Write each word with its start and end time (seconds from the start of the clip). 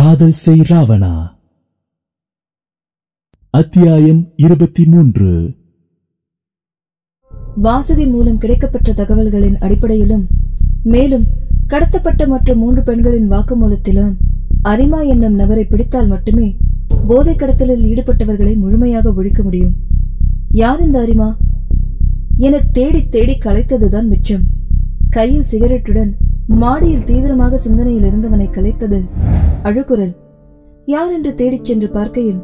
காதல் 0.00 0.32
செய் 0.32 0.60
ராவணா. 0.60 1.28
அத்தியாயம் 3.50 4.32
இருபத்தி 4.36 4.84
மூன்று 4.84 5.54
வாசுகி 7.62 8.10
மூலம் 8.10 8.40
கிடைக்கப்பட்ட 8.40 8.92
தகவல்களின் 8.92 9.58
அடிப்படையிலும் 9.58 10.26
மேலும் 10.82 11.24
கடத்தப்பட்ட 11.68 12.28
மற்ற 12.28 12.54
மூன்று 12.54 12.82
பெண்களின் 12.82 13.30
வாக்குமூலத்திலும் 13.30 14.14
அரிமா 14.64 15.06
என்னும் 15.06 15.34
நபரை 15.34 15.64
பிடித்தால் 15.64 16.06
மட்டுமே 16.06 16.56
போதை 17.06 17.34
கடத்தலில் 17.34 17.84
ஈடுபட்டவர்களை 17.84 18.56
முழுமையாக 18.56 19.12
ஒழிக்க 19.12 19.42
முடியும். 19.42 19.74
யார் 20.48 20.80
இந்த 20.80 21.00
அரிமா? 21.00 21.36
என 22.36 22.60
தேடி 22.60 23.08
தேடி 23.08 23.38
கலைத்ததுதான் 23.38 24.04
மிச்சம். 24.04 24.42
கையில் 25.10 25.46
சிகரெட்டுடன் 25.50 26.12
மாடியில் 26.58 27.04
தீவிரமாக 27.04 27.56
சிந்தனையில் 27.56 28.02
இருந்தவனை 28.02 28.46
கலைத்தது 28.50 29.00
அழுகுரல். 29.62 30.16
யார் 30.84 31.12
என்று 31.12 31.34
தேடிச் 31.34 31.64
சென்று 31.64 31.88
பார்க்கையில். 31.88 32.40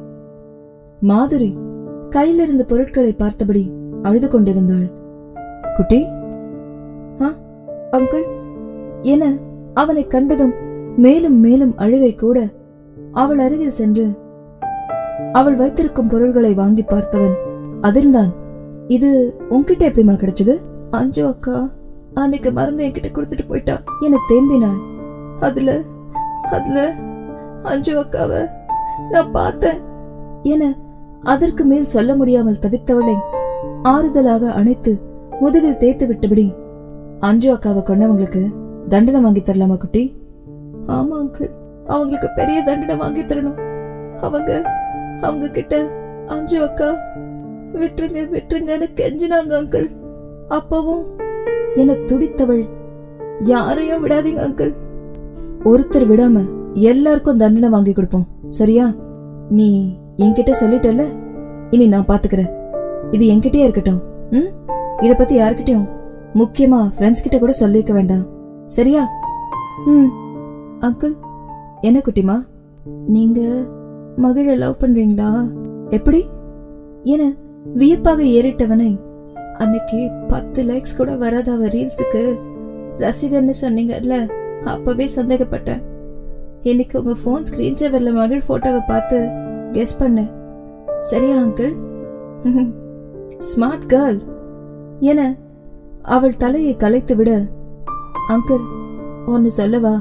மாதுரி 1.03 1.57
கையில் 2.11 2.39
இருந்த 2.39 2.65
பொருட்களை 2.65 3.13
பார்த்தபடி 3.13 3.73
அழுது 4.03 4.29
கொண்டிருந்தாள். 4.29 4.91
குட்டி? 5.77 6.07
ஆ 7.21 7.33
அங்கிள். 7.93 8.25
என 9.03 9.35
அவனை 9.75 10.07
கண்டதும் 10.07 10.53
மேலும் 10.97 11.41
மேலும் 11.41 11.77
அழுகை 11.77 12.15
கூட 12.15 12.49
அவள் 13.13 13.39
அருகில் 13.39 13.71
சென்று 13.71 14.11
அவள் 15.33 15.55
வைத்திருக்கும் 15.55 16.09
பொருள்களை 16.09 16.55
வாங்கி 16.55 16.83
பார்த்தவன் 16.83 17.35
அதிர்ந்தான். 17.83 18.31
இது 18.87 19.37
உன்கிட்ட 19.51 19.83
எப்படிமா 19.83 20.17
கிடைச்சது? 20.17 20.57
அஞ்சு 20.91 21.27
அக்கா. 21.27 21.69
அன்னைக்கு 22.21 22.51
மருந்து 22.53 22.83
என்கிட்ட 22.85 23.09
கொடுத்துட்டு 23.15 23.45
போயிட்டா. 23.49 23.75
என 24.01 24.19
தேம்பினாள். 24.29 24.79
அதுல 25.41 25.71
அதுல 26.57 26.79
அஞ்சு 27.63 27.93
அக்காவ 28.03 28.33
நான் 29.11 29.31
பார்த்தேன். 29.31 29.81
என 30.43 30.63
அதற்கு 31.23 31.65
மேல் 31.65 31.93
சொல்ல 31.95 32.11
முடியாமல் 32.15 32.63
தவித்தவளை 32.65 33.17
ஆறுதலாக 33.83 34.53
அணைத்து 34.53 34.93
முதுகில் 35.41 35.77
தேய்த்து 35.77 36.07
விட்டபடி 36.07 36.47
அஞ்சு 37.21 37.49
அக்காவை 37.55 37.83
கொண்டவங்களுக்கு 37.83 38.43
தண்டனை 38.89 39.21
வாங்கி 39.21 39.41
தரலாமா 39.41 39.77
குட்டி? 39.77 40.03
ஆமா 40.87 41.15
அங்கிள் 41.23 41.53
அவங்களுக்கு 41.87 42.29
பெரிய 42.35 42.59
தண்டனை 42.63 42.97
வாங்கி 42.97 43.23
தரணும். 43.23 43.61
அவங்க 44.27 44.51
அவங்க 45.21 45.47
கிட்ட 45.51 45.75
அஞ்சு 46.27 46.57
அக்கா 46.63 46.89
விட்டுருங்க 47.75 48.21
விட்டுருங்கன்னு 48.35 48.89
கெஞ்சினாங்க 49.01 49.55
அங்கிள் 49.61 49.89
அப்பவும் 50.49 51.05
என 51.77 51.93
துடித்தவள். 51.93 52.69
யாரையும் 53.41 54.07
விடாதீங்க 54.07 54.41
அங்கிள் 54.49 54.75
ஒருத்தர் 55.65 56.09
விடாம 56.11 56.41
எல்லாருக்கும் 56.75 57.39
தண்டனை 57.39 57.69
வாங்கி 57.69 57.93
கொடுப்போம். 57.93 58.27
சரியா? 58.49 58.93
நீ 59.49 59.97
என்கிட்ட 60.17 60.53
சொல்லிட்டல்ல? 60.61 61.03
இனி 61.71 61.87
நான் 61.87 62.07
பாத்துக்கிறேன். 62.09 62.51
இது 63.11 63.27
என்கிட்டயே 63.31 63.63
இருக்கட்டும். 63.63 64.03
ம்? 64.31 64.71
இத 65.01 65.15
பத்தி 65.15 65.41
யார்கிட்டயும் 65.41 65.89
முக்கியமா 66.35 66.91
ஃப்ரெண்ட்ஸ் 66.99 67.23
கிட்ட 67.23 67.39
கூட 67.39 67.53
சொல்லிக்க 67.61 67.93
வேண்டாம். 67.93 68.27
சரியா? 68.67 69.09
ம். 69.85 70.07
அங்கிள் 70.81 71.15
என்ன 71.81 71.99
குட்டிமா? 71.99 72.43
நீங்க 73.07 73.65
மகிழ 74.17 74.57
லவ் 74.57 74.77
பண்றீங்களா? 74.81 75.51
எப்படி? 75.89 76.27
என 77.03 77.33
வியப்பாக 77.75 78.23
ஏறிட்டவனை 78.23 78.99
அன்னைக்கு 79.59 80.11
பத்து 80.29 80.65
லைக்ஸ் 80.65 80.97
கூட 80.97 81.17
வராத 81.17 81.53
அவ 81.53 81.67
ரீல்ஸுக்கு 81.67 82.23
ரசிகர்னு 82.99 83.55
சொன்னீங்கல்ல 83.61 84.29
அப்பவே 84.65 85.09
சந்தேகப்பட்டேன். 85.17 85.83
இன்னைக்கு 86.63 87.03
உங்க 87.03 87.15
ஃபோன் 87.25 87.41
ஸ்கிரீன் 87.41 87.79
சேவர்ல 87.81 88.13
மகள் 88.13 88.47
போட்டோவை 88.49 88.81
பார்த்து 88.87 89.19
கெஸ் 89.73 89.99
பண்ணேன் 90.01 90.31
சரியா 91.01 91.37
அங்கிள் 91.37 91.75
ஸ்மார்ட் 93.39 93.87
கேர்ள் 93.89 94.19
என 95.01 95.37
அவள் 96.03 96.37
தலையை 96.37 96.77
கலைத்து 96.77 97.17
விட 97.17 97.31
அங்கிள் 98.29 98.65
ஒன்னு 99.27 99.51
சொல்லவா? 99.51 99.95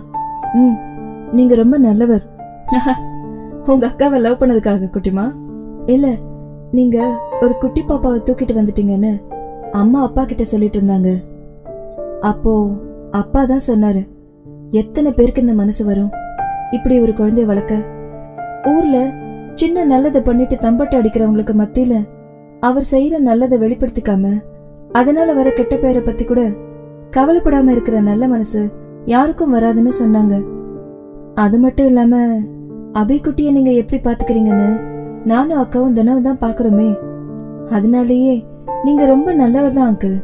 ம் 0.56 0.76
நீங்க 1.32 1.56
ரொம்ப 1.56 1.78
நல்லவர். 1.78 2.24
உங்க 3.68 3.88
அக்காவை 3.88 4.20
லவ் 4.20 4.40
பண்ணதுக்காக 4.40 4.90
குட்டிமா. 4.96 5.36
இல்ல 5.86 6.08
நீங்க 6.72 6.98
ஒரு 7.42 7.58
குட்டி 7.58 7.82
பாப்பாவை 7.82 8.20
தூக்கிட்டு 8.20 8.54
வந்துட்டீங்கன்னு 8.54 9.12
அம்மா 9.80 10.00
அப்பா 10.08 10.24
கிட்ட 10.26 10.44
சொல்லிட்டு 10.44 10.78
இருந்தாங்க. 10.80 11.10
அப்போ 12.22 12.54
அப்பா 13.12 13.42
தான் 13.46 13.66
சொன்னாரு 13.68 14.02
எத்தனை 14.72 15.10
பேருக்கு 15.12 15.44
இந்த 15.46 15.54
மனசு 15.54 15.82
வரும்? 15.86 16.12
இப்படி 16.72 16.96
ஒரு 17.00 17.12
குழந்தைய 17.12 17.46
வளர்க்க. 17.46 17.76
ஊர்ல 18.72 18.98
சின்ன 19.54 19.84
நல்லதை 19.84 20.22
பண்ணிட்டு 20.22 20.56
தம்பட்டை 20.56 20.96
அடிக்கிறவங்களுக்கு 21.00 21.54
மத்தியில 21.62 21.96
அவர் 22.60 22.88
செய்யற 22.92 23.20
நல்லதை 23.20 23.58
வெளிப்படுத்திக்காம 23.64 24.32
அதனால 24.92 25.30
வர 25.34 25.50
கெட்ட 25.52 25.76
பேரை 25.76 26.02
பத்தி 26.02 26.24
கூட 26.26 26.42
கவலைப்படாம 27.18 27.72
இருக்கிற 27.76 27.98
நல்ல 28.02 28.24
மனசு 28.28 28.62
யாருக்கும் 29.14 29.54
வராதுன்னு 29.54 29.94
சொன்னாங்க. 30.02 30.36
அது 31.44 31.58
மட்டும் 31.60 31.86
இல்லாம 31.86 32.16
அபிக்குட்டிய 33.02 33.50
நீங்க 33.52 33.72
எப்படி 33.82 34.00
பாத்துக்கிறீங்கன்னு 34.02 34.70
நானும் 35.32 35.62
அக்காவும் 35.64 35.96
தினம் 36.00 36.28
தான் 36.28 36.44
பாக்குறோமே. 36.46 36.90
அதனாலேயே 37.70 38.36
நீங்க 38.86 39.06
ரொம்ப 39.06 39.34
நல்லவர் 39.34 39.74
தான் 39.74 39.90
அங்கிள் 39.94 40.24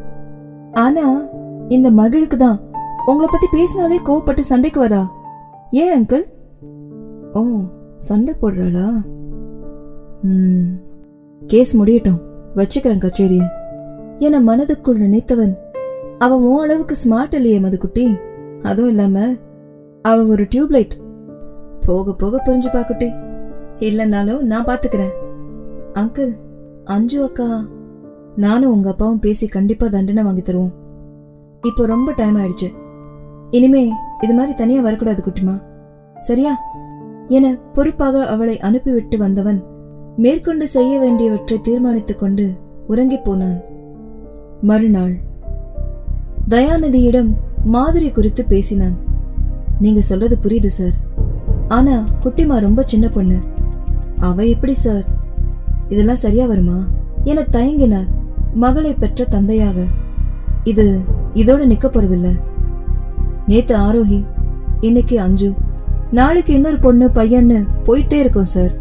ஆனா 0.72 1.20
இந்த 1.68 1.90
மகளுக்கு 1.90 2.36
தான். 2.36 2.60
உங்களை 3.06 3.28
பத்தி 3.30 3.46
பேசினாலே 3.50 3.98
கோவப்பட்டு 3.98 4.38
சண்டைக்கு 4.40 4.84
வரா. 4.84 5.02
ஏன் 5.70 5.92
அங்கிள் 6.00 6.24
ஓ 7.32 7.42
சண்டை 7.96 8.34
போடுறாளா? 8.42 8.86
ம். 10.22 10.68
கேஸ் 11.46 11.76
முடியட்டும். 11.76 12.20
வச்சுக்கிறேன் 12.56 12.98
கச்சேரிய. 12.98 13.42
என 14.18 14.40
மனதுக்குள் 14.40 14.96
நினைத்தவன். 14.96 15.54
அவன் 16.18 16.40
உன் 16.40 16.62
அளவுக்கு 16.62 16.96
ஸ்மார்ட் 17.04 17.34
இல்லையே 17.34 17.58
மதுக்குட்டி. 17.58 18.06
அதுவும் 18.62 18.90
இல்லாம 18.90 19.34
அவ 20.02 20.24
ஒரு 20.24 20.42
டியூப்லைட் 20.42 20.94
போக 21.86 22.12
போக 22.12 22.42
புரிஞ்சு 22.46 22.70
பாக்குட்டி 22.72 23.12
இல்லைன்னாலும் 23.78 24.40
நான் 24.40 24.64
பாத்துக்கிறேன். 24.64 25.14
அங்கிள் 25.94 26.32
அஞ்சு 26.84 27.22
அக்கா. 27.22 27.48
நானும் 28.36 28.72
உங்க 28.72 28.90
அப்பாவும் 28.90 29.18
பேசி 29.18 29.46
கண்டிப்பா 29.46 29.86
தண்டனை 29.86 30.22
வாங்கி 30.22 30.40
தருவோம். 30.40 30.72
இப்போ 31.62 31.86
ரொம்ப 31.86 32.12
டைம் 32.12 32.36
ஆயிடுச்சு. 32.36 32.70
இனிமே 33.50 33.90
இது 34.20 34.34
மாதிரி 34.34 34.54
தனியா 34.54 34.80
வரக்கூடாது 34.80 35.22
குட்டிமா. 35.26 35.62
சரியா? 36.18 36.54
என 37.28 37.56
பொறுப்பாக 37.72 38.26
அவளை 38.26 38.58
அனுப்பிவிட்டு 38.58 39.18
வந்தவன் 39.18 39.62
மேற்கொண்டு 40.16 40.66
செய்ய 40.66 40.98
வேண்டியவற்றை 40.98 41.60
தீர்மானித்துக் 41.60 42.18
கொண்டு 42.18 42.52
உறங்கிப் 42.86 43.24
போனான். 43.24 43.60
மறுநாள் 44.62 45.16
தயாநிதியிடம் 46.48 47.34
மாதிரி 47.64 48.10
குறித்து 48.10 48.44
பேசினான். 48.44 48.94
நீங்க 49.80 50.00
சொல்றது 50.00 50.38
புரியுது 50.42 50.66
சார். 50.66 50.92
ஆனா 51.68 52.04
குட்டிமா 52.24 52.58
ரொம்ப 52.58 52.82
சின்ன 52.86 53.08
பொண்ணு. 53.08 53.36
அவ 54.18 54.44
எப்படி 54.44 54.74
சார்? 54.74 55.04
இதெல்லாம் 55.88 56.14
சரியா 56.14 56.46
வருமா? 56.46 56.84
என 57.24 57.40
தயங்கினார். 57.40 58.06
மகளை 58.54 58.94
பெற்ற 58.94 59.24
தந்தையாக. 59.24 59.84
இது 60.64 61.00
இதோட 61.34 61.60
நிக்க 61.72 61.86
போறதில்ல. 61.88 62.28
நேத்து 63.46 63.76
ஆரோஹி 63.78 64.24
இன்னைக்கு 64.80 65.20
அஞ்சு. 65.20 65.52
நாளைக்கு 66.10 66.54
இன்னொரு 66.54 66.78
பொண்ணு 66.78 67.08
பையன்னு 67.08 67.66
போயிட்டே 67.84 68.12
இருக்கும் 68.12 68.50
சார் 68.54 68.72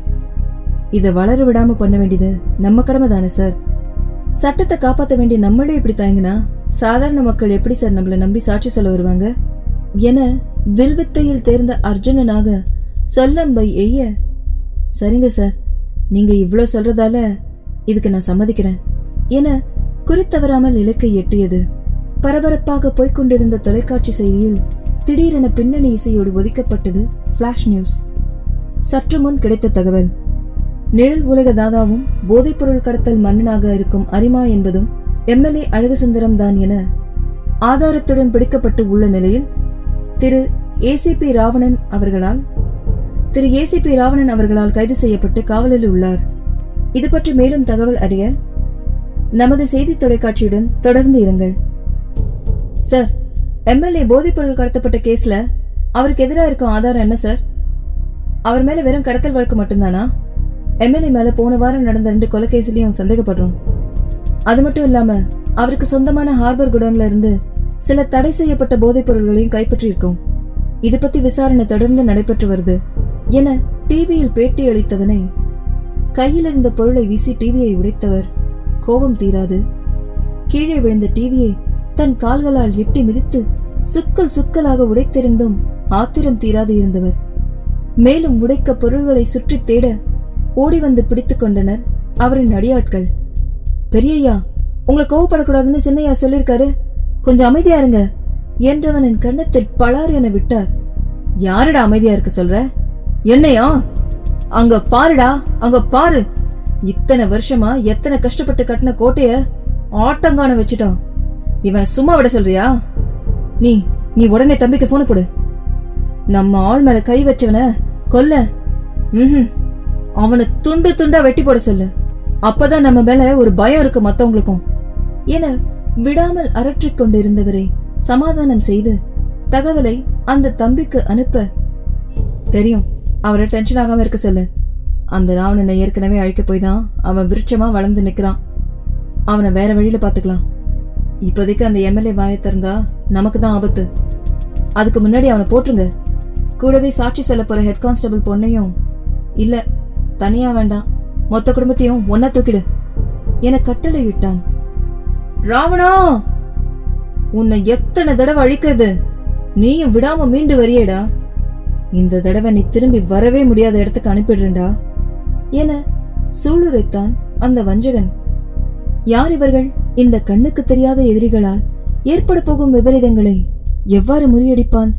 இதை 0.92 1.12
வளர 1.12 1.46
விடாம 1.46 1.74
பண்ண 1.74 1.98
வேண்டியது 1.98 2.42
நம்ம 2.58 2.82
கடமை 2.82 3.08
தானே 3.10 3.28
சார் 3.28 3.54
சட்டத்தை 4.32 4.78
காப்பாற்ற 4.78 5.16
வேண்டிய 5.16 5.40
நம்மளே 5.40 5.76
இப்படி 5.76 5.94
தாங்கினா 5.94 6.34
சாதாரண 6.68 7.22
மக்கள் 7.22 7.50
எப்படி 7.50 7.74
சார் 7.74 7.94
நம்மள 7.94 8.16
நம்பி 8.16 8.40
சாட்சி 8.40 8.70
சொல்ல 8.70 8.90
வருவாங்க? 8.90 9.34
என 9.96 10.20
வில்வித்தையில் 10.74 11.42
தேர்ந்த 11.42 11.80
அர்ஜுனனாக 11.84 12.64
சொல்லம்பை 13.16 13.66
எய்ய 13.86 14.14
சரிங்க 15.00 15.26
சார் 15.26 15.54
நீங்க 16.10 16.34
இவ்வளோ 16.34 16.66
சொல்றதால 16.74 17.18
இதுக்கு 17.86 18.10
நான் 18.10 18.30
சம்மதிக்கிறேன். 18.32 18.80
என 19.38 19.48
குறித்தவராமல் 20.08 20.78
இலக்கை 20.82 21.10
எட்டியது. 21.20 21.60
பரபரப்பாக 22.24 22.92
போய்க் 22.98 23.18
கொண்டிருந்த 23.18 23.62
தொலைக்காட்சி 23.66 24.14
செய்தியில் 24.20 24.58
திடீரென 25.06 25.46
பின்னணி 25.50 25.90
இசையோடு 25.98 26.32
ஒதுக்கப்பட்டது 26.40 27.02
ஃபிளாஷ் 27.34 27.66
நியூஸ் 27.66 27.96
சற்று 28.90 29.18
முன் 29.20 29.40
கிடைத்த 29.40 29.72
தகவல். 29.78 30.10
நிழல் 30.92 31.24
உலக 31.32 31.50
தாதாவும் 31.60 32.04
போதைப்பொருள் 32.30 32.86
கடத்தல் 32.86 33.20
மன்னனாக 33.26 33.74
இருக்கும் 33.74 34.06
அரிமா 34.10 34.44
என்பதும் 34.56 34.88
எம்எல்ஏ 35.26 35.64
அழகுசுந்தரம் 35.70 36.38
தான் 36.42 36.58
என 36.66 36.74
ஆதாரத்துடன் 37.70 38.32
பிடிக்கப்பட்டு 38.34 38.84
உள்ள 38.94 39.06
நிலையில் 39.08 39.48
திரு 40.18 40.42
ஏசிபி 40.92 41.30
ராவணன் 41.32 41.78
அவர்களால் 41.90 42.40
திரு 43.32 43.48
ஏசிபி 43.60 43.92
ராவணன் 43.96 44.32
அவர்களால் 44.36 44.76
கைது 44.78 44.96
செய்யப்பட்டு 44.96 45.42
காவலில் 45.44 45.86
உள்ளார். 45.90 46.22
இது 46.94 47.08
பற்றி 47.10 47.32
மேலும் 47.34 47.68
தகவல் 47.70 48.00
அறிய 48.06 48.24
நமது 49.32 49.68
செய்தி 49.68 49.94
தொலைக்காட்சியுடன் 49.94 50.68
தொடர்ந்து 50.82 51.20
இருங்கள். 51.26 51.54
சார் 52.82 53.10
எம்எல்ஏ 53.64 54.04
போதைப்பொருள் 54.04 54.58
கடத்தப்பட்ட 54.58 54.98
கேஸ்ல 55.08 55.46
அவருக்கு 55.92 56.24
எதிராக 56.24 56.48
இருக்கும் 56.48 56.70
ஆதாரம் 56.70 57.02
என்ன 57.02 57.16
சார்? 57.16 57.38
அவர் 58.42 58.64
மேல 58.64 58.82
வெறும் 58.82 59.02
கடத்தல் 59.02 59.32
வழக்கு 59.32 59.56
மட்டும்தானா? 59.56 60.08
எம்எல்ஏ 60.78 61.10
மேல 61.10 61.32
போன 61.32 61.58
வாரம் 61.58 61.82
நடந்த 61.82 62.10
ரெண்டு 62.10 62.28
கொலை 62.28 62.48
கேஸ்லயும் 62.48 62.92
சந்தேகப்படுறோம். 62.98 63.54
அது 64.44 64.62
மட்டும் 64.62 64.84
இல்லாம 64.84 65.20
அவருக்கு 65.56 65.86
சொந்தமான 65.86 66.34
ஹார்பர் 66.34 66.74
குடோன்ல 66.74 67.06
இருந்து 67.06 67.40
சில 67.78 68.04
தடை 68.04 68.32
செய்யப்பட்ட 68.32 68.78
போதைப் 68.78 69.06
பொருள்களையும் 69.06 69.52
கைப்பற்றியிருக்கோம். 69.52 70.16
இது 70.82 71.00
பத்தி 71.00 71.20
விசாரணை 71.20 71.66
தொடர்ந்து 71.66 72.04
நடைபெற்று 72.04 72.56
வருது 72.56 72.80
என 73.30 73.58
டிவியில் 73.88 74.32
பேட்டி 74.32 74.70
அளித்தவனை 74.70 75.30
கையில் 76.12 76.46
இருந்த 76.46 76.72
பொருளை 76.72 77.08
வீசி 77.08 77.36
டிவியை 77.40 77.76
உடைத்தவர் 77.76 78.40
கோபம் 78.86 79.16
தீராது. 79.16 79.58
கீழே 80.48 80.80
விழுந்த 80.80 81.08
டிவியை 81.14 81.52
தன் 81.96 82.16
கால்களால் 82.16 82.76
எட்டி 82.76 83.04
மிதித்து 83.04 83.46
சுக்கல் 83.94 84.34
சுக்கலாக 84.36 84.86
உடைத்திருந்தும் 84.94 85.56
ஆத்திரம் 85.90 86.38
தீராது 86.38 86.70
இருந்தவர். 86.70 87.18
மேலும் 87.96 88.42
உடைக்க 88.42 88.76
பொருள்களை 88.76 89.24
சுற்றி 89.24 89.58
தேட 89.64 89.86
ஓடி 90.56 90.80
வந்து 90.80 91.04
பிடித்து 91.04 91.36
கொண்டனர் 91.36 91.82
அவரின் 92.16 92.54
அடியாட்கள். 92.56 93.08
பெரியய்யா 93.92 94.36
உங்களை 94.86 95.08
கோவப்படக்கூடாதுன்னு 95.10 95.80
சின்னையா 95.86 96.14
சொல்லிருக்காரு 96.22 96.68
கொஞ்சம் 97.22 97.48
அமைதியா 97.48 97.78
இருங்க 97.78 98.02
என்றவனின் 98.60 99.18
கன்னத்தில் 99.18 99.72
பலார் 99.80 100.14
என 100.14 100.28
விட்டார். 100.28 100.70
யாருடா 101.36 101.82
அமைதியா 101.82 102.12
இருக்க 102.12 102.44
சொல்ற? 102.44 102.70
என்னையா? 103.24 103.82
அங்க 104.50 104.80
பாருடா 104.82 105.44
அங்க 105.60 105.84
பாரு. 105.84 106.26
இத்தனை 106.82 107.26
வருஷமா 107.26 107.82
எத்தனை 107.82 108.20
கஷ்டப்பட்டு 108.20 108.64
கட்டின 108.64 108.96
கோட்டைய 108.96 109.44
ஆட்டங்கான 109.92 110.54
வச்சுட்டான். 110.56 110.98
இவனை 111.62 111.86
சும்மா 111.86 112.16
விட 112.16 112.28
சொல்றியா? 112.28 112.80
நீ 113.60 113.86
நீ 114.16 114.28
உடனே 114.28 114.56
தம்பிக்கு 114.56 114.88
போன 114.88 115.04
போடு. 115.04 115.26
நம்ம 116.28 116.58
ஆள் 116.58 116.82
மேல 116.82 117.02
கை 117.02 117.26
வச்சவன 117.26 117.74
கொல்ல. 118.10 118.46
ம்ஹும். 119.12 119.52
அவனை 120.14 120.46
துண்டு 120.62 120.94
துண்டா 120.94 121.22
வெட்டி 121.22 121.44
போட 121.44 121.60
சொல்லு. 121.60 121.88
அப்பதான் 122.42 122.80
நம்ம 122.80 123.02
மேல 123.02 123.36
ஒரு 123.36 123.54
பயம் 123.54 123.80
இருக்கு 123.80 124.02
மத்தவங்களுக்கும். 124.02 124.60
என 125.26 125.56
விடாமல் 125.96 126.50
அரற்றிக் 126.54 127.00
கொண்டிருந்தவரை 127.02 127.68
சமாதானம் 127.98 128.60
செய்து 128.60 129.00
தகவலை 129.52 130.04
அந்த 130.26 130.52
தம்பிக்கு 130.52 131.06
அனுப்ப 131.06 131.46
தெரியும். 132.52 132.84
அவரை 133.22 133.46
டென்ஷன் 133.46 133.86
ஆகாம 133.86 134.00
இருக்க 134.00 134.18
சொல்லு. 134.18 134.48
அந்த 135.12 135.34
ராவணனை 135.34 135.80
ஏற்கனவே 135.80 136.18
அழிக்க 136.18 136.42
போய் 136.42 136.60
தான் 136.60 136.82
அவன் 137.02 137.28
விருட்சமா 137.28 137.72
வளர்ந்து 137.72 138.02
நிக்கிறான் 138.02 138.40
அவனை 139.26 139.52
வேற 139.52 139.74
வழியில 139.74 139.98
பாத்துக்கலாம் 139.98 140.44
இப்போதைக்கு 141.20 141.64
அந்த 141.64 141.80
எம்எல்ஏ 141.80 142.14
வாயை 142.14 142.38
திறந்தா 142.38 142.74
நமக்கு 143.10 143.40
தான் 143.40 143.52
ஆபத்து. 143.52 143.84
அதுக்கு 144.74 145.00
முன்னாடி 145.00 145.28
அவனை 145.28 145.46
போட்டுருங்க. 145.48 145.86
கூடவே 146.58 146.90
சாட்சி 146.90 147.22
சொல்ல 147.22 147.44
போற 147.44 147.62
ஹெட் 147.62 147.78
கான்ஸ்டபிள் 147.78 148.22
பொண்ணையும் 148.26 148.72
இல்ல 149.36 149.64
தனியா 150.18 150.52
வேண்டாம். 150.52 150.86
மொத்த 151.30 151.54
குடும்பத்தையும் 151.54 152.04
ஒன்னா 152.10 152.30
தூக்கிடு. 152.32 152.62
என 153.40 153.60
கட்டளையிட்டான். 153.64 154.40
ராவணா! 155.42 155.92
உன்னை 157.32 157.66
எத்தனை 157.66 158.16
தடவை 158.16 158.42
அழிக்கிறது? 158.44 158.90
நீயும் 159.56 159.92
விடாம 159.92 160.28
மீண்டு 160.28 160.56
வரியேடா. 160.62 161.00
இந்த 161.92 162.20
தடவை 162.20 162.52
நீ 162.52 162.64
திரும்பி 162.70 163.00
வரவே 163.00 163.44
முடியாத 163.44 163.78
இடத்துக்கு 163.78 164.14
அனுப்பிடுறேன்டா. 164.14 164.68
என 165.52 165.84
சூளுரைத்தான் 166.44 167.12
அந்த 167.40 167.64
வஞ்சகன். 167.64 168.10
யார் 169.06 169.32
இவர்கள்? 169.32 169.70
இந்த 169.96 170.20
கண்ணுக்கு 170.20 170.64
தெரியாத 170.64 171.02
எதிரிகளால் 171.02 171.62
ஏற்பட 172.04 172.42
போகும் 172.42 172.74
விபரீதங்களை 172.74 173.46
எவ்வாறு 173.86 174.28
முறியடிப்பான்? 174.28 174.92